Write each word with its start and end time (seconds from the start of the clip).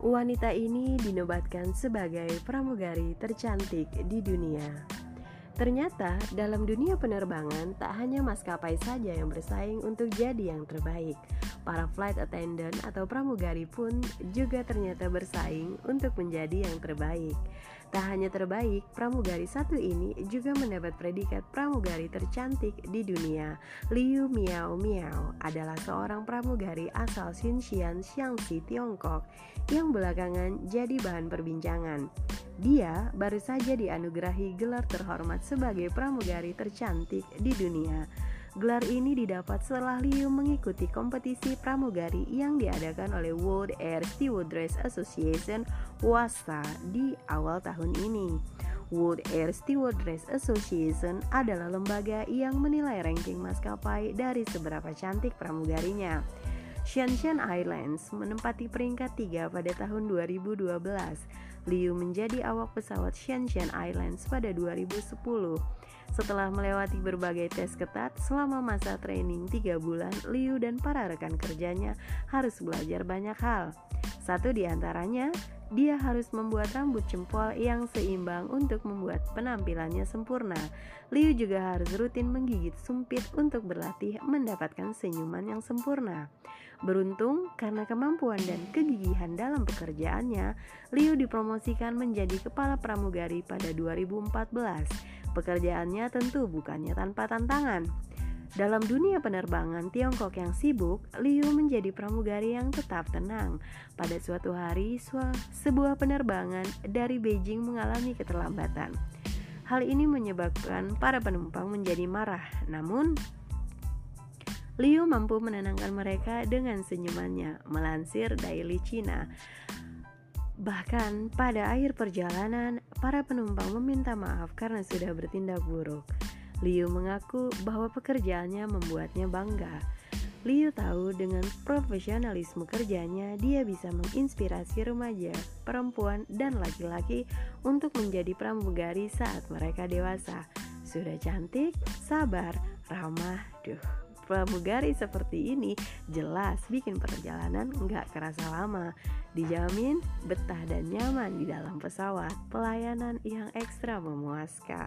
Wanita 0.00 0.48
ini 0.56 0.96
dinobatkan 0.96 1.76
sebagai 1.76 2.32
pramugari 2.48 3.12
tercantik 3.20 3.84
di 4.08 4.24
dunia. 4.24 4.64
Ternyata 5.52 6.16
dalam 6.32 6.64
dunia 6.64 6.96
penerbangan 6.96 7.76
tak 7.76 8.00
hanya 8.00 8.24
maskapai 8.24 8.80
saja 8.80 9.12
yang 9.12 9.28
bersaing 9.28 9.84
untuk 9.84 10.08
jadi 10.16 10.56
yang 10.56 10.64
terbaik. 10.64 11.20
Para 11.60 11.84
flight 11.92 12.16
attendant 12.16 12.76
atau 12.82 13.04
pramugari 13.04 13.68
pun 13.68 14.00
juga 14.32 14.64
ternyata 14.64 15.12
bersaing 15.12 15.76
untuk 15.84 16.16
menjadi 16.16 16.64
yang 16.64 16.76
terbaik. 16.80 17.36
Tak 17.90 18.06
hanya 18.06 18.30
terbaik, 18.30 18.86
pramugari 18.94 19.50
satu 19.50 19.74
ini 19.74 20.14
juga 20.30 20.54
mendapat 20.54 20.94
predikat 20.94 21.42
pramugari 21.50 22.06
tercantik 22.06 22.78
di 22.86 23.02
dunia. 23.02 23.58
Liu 23.90 24.30
Miao 24.30 24.78
Miao 24.78 25.34
adalah 25.42 25.74
seorang 25.82 26.22
pramugari 26.22 26.86
asal 26.94 27.34
Xinjiang, 27.34 27.98
Xiangxi, 27.98 28.62
Tiongkok 28.62 29.26
yang 29.74 29.90
belakangan 29.90 30.70
jadi 30.70 31.02
bahan 31.02 31.26
perbincangan. 31.26 32.06
Dia 32.62 33.10
baru 33.10 33.42
saja 33.42 33.74
dianugerahi 33.74 34.54
gelar 34.54 34.86
terhormat 34.86 35.42
sebagai 35.42 35.90
pramugari 35.90 36.54
tercantik 36.54 37.26
di 37.42 37.50
dunia. 37.58 38.06
Gelar 38.58 38.82
ini 38.90 39.14
didapat 39.14 39.62
setelah 39.62 40.02
Liu 40.02 40.26
mengikuti 40.26 40.90
kompetisi 40.90 41.54
pramugari 41.54 42.26
yang 42.34 42.58
diadakan 42.58 43.14
oleh 43.14 43.30
World 43.30 43.78
Air 43.78 44.02
Stewardess 44.02 44.74
Association 44.82 45.62
WASA 46.02 46.58
di 46.90 47.14
awal 47.30 47.62
tahun 47.62 47.94
ini. 48.02 48.42
World 48.90 49.22
Air 49.30 49.54
Stewardess 49.54 50.26
Association 50.34 51.22
adalah 51.30 51.70
lembaga 51.70 52.26
yang 52.26 52.58
menilai 52.58 53.06
ranking 53.06 53.38
maskapai 53.38 54.18
dari 54.18 54.42
seberapa 54.50 54.90
cantik 54.98 55.38
pramugarinya. 55.38 56.18
Shenzhen 56.82 57.38
Islands 57.38 58.10
menempati 58.10 58.66
peringkat 58.66 59.14
3 59.14 59.46
pada 59.46 59.72
tahun 59.78 60.10
2012. 60.10 60.74
Liu 61.68 61.92
menjadi 61.92 62.46
awak 62.46 62.78
pesawat 62.78 63.12
Shenzhen 63.12 63.68
Islands 63.76 64.24
pada 64.30 64.54
2010. 64.54 65.16
Setelah 66.10 66.50
melewati 66.50 66.98
berbagai 66.98 67.54
tes 67.54 67.76
ketat 67.78 68.16
selama 68.18 68.58
masa 68.64 68.98
training 68.98 69.46
3 69.46 69.78
bulan, 69.78 70.12
Liu 70.26 70.58
dan 70.58 70.80
para 70.80 71.06
rekan 71.06 71.36
kerjanya 71.38 71.94
harus 72.32 72.58
belajar 72.58 73.04
banyak 73.06 73.36
hal. 73.38 73.70
Satu 74.20 74.50
di 74.50 74.66
antaranya, 74.66 75.30
dia 75.70 75.94
harus 75.94 76.26
membuat 76.34 76.74
rambut 76.74 77.06
jempol 77.06 77.54
yang 77.54 77.86
seimbang 77.94 78.50
untuk 78.50 78.82
membuat 78.82 79.22
penampilannya 79.38 80.02
sempurna. 80.02 80.58
Liu 81.14 81.30
juga 81.30 81.62
harus 81.74 81.94
rutin 81.94 82.26
menggigit 82.26 82.74
sumpit 82.82 83.22
untuk 83.38 83.62
berlatih 83.62 84.18
mendapatkan 84.26 84.90
senyuman 84.90 85.46
yang 85.46 85.62
sempurna. 85.62 86.26
Beruntung 86.80 87.52
karena 87.60 87.84
kemampuan 87.84 88.40
dan 88.48 88.56
kegigihan 88.72 89.36
dalam 89.36 89.68
pekerjaannya, 89.68 90.56
Liu 90.96 91.12
dipromosikan 91.12 91.92
menjadi 91.92 92.40
kepala 92.40 92.80
pramugari 92.80 93.44
pada 93.44 93.68
2014. 93.76 95.32
Pekerjaannya 95.36 96.08
tentu 96.08 96.48
bukannya 96.48 96.96
tanpa 96.96 97.28
tantangan. 97.28 97.84
Dalam 98.50 98.82
dunia 98.82 99.22
penerbangan 99.22 99.94
Tiongkok 99.94 100.34
yang 100.34 100.50
sibuk, 100.56 101.04
Liu 101.22 101.46
menjadi 101.54 101.94
pramugari 101.94 102.58
yang 102.58 102.74
tetap 102.74 103.06
tenang. 103.12 103.62
Pada 103.94 104.16
suatu 104.18 104.50
hari, 104.56 104.98
sebuah 105.54 105.94
penerbangan 106.00 106.66
dari 106.82 107.22
Beijing 107.22 107.62
mengalami 107.62 108.16
keterlambatan. 108.16 108.90
Hal 109.70 109.86
ini 109.86 110.02
menyebabkan 110.02 110.98
para 110.98 111.22
penumpang 111.22 111.70
menjadi 111.70 112.10
marah. 112.10 112.42
Namun, 112.66 113.14
Liu 114.80 115.04
mampu 115.04 115.36
menenangkan 115.44 115.92
mereka 115.92 116.48
dengan 116.48 116.80
senyumannya, 116.80 117.68
melansir 117.68 118.32
Daily 118.32 118.80
China. 118.80 119.28
Bahkan 120.56 121.36
pada 121.36 121.76
akhir 121.76 121.92
perjalanan, 121.92 122.80
para 122.96 123.20
penumpang 123.20 123.76
meminta 123.76 124.16
maaf 124.16 124.56
karena 124.56 124.80
sudah 124.80 125.12
bertindak 125.12 125.60
buruk. 125.68 126.08
Liu 126.64 126.88
mengaku 126.88 127.52
bahwa 127.60 127.92
pekerjaannya 127.92 128.72
membuatnya 128.72 129.28
bangga. 129.28 129.84
Liu 130.48 130.72
tahu 130.72 131.12
dengan 131.12 131.44
profesionalisme 131.68 132.64
kerjanya, 132.64 133.36
dia 133.36 133.60
bisa 133.68 133.92
menginspirasi 133.92 134.88
remaja, 134.88 135.36
perempuan, 135.68 136.24
dan 136.32 136.56
laki-laki 136.56 137.28
untuk 137.68 137.92
menjadi 138.00 138.32
pramugari 138.32 139.12
saat 139.12 139.44
mereka 139.52 139.84
dewasa. 139.84 140.48
Sudah 140.88 141.20
cantik, 141.20 141.76
sabar, 142.00 142.56
ramah, 142.88 143.44
duh 143.60 144.08
pramugari 144.30 144.94
seperti 144.94 145.58
ini 145.58 145.74
jelas 146.06 146.62
bikin 146.70 147.02
perjalanan 147.02 147.66
nggak 147.74 148.14
kerasa 148.14 148.46
lama. 148.54 148.94
Dijamin 149.34 149.98
betah 150.30 150.62
dan 150.70 150.86
nyaman 150.86 151.42
di 151.42 151.50
dalam 151.50 151.82
pesawat, 151.82 152.30
pelayanan 152.46 153.18
yang 153.26 153.50
ekstra 153.58 153.98
memuaskan. 153.98 154.86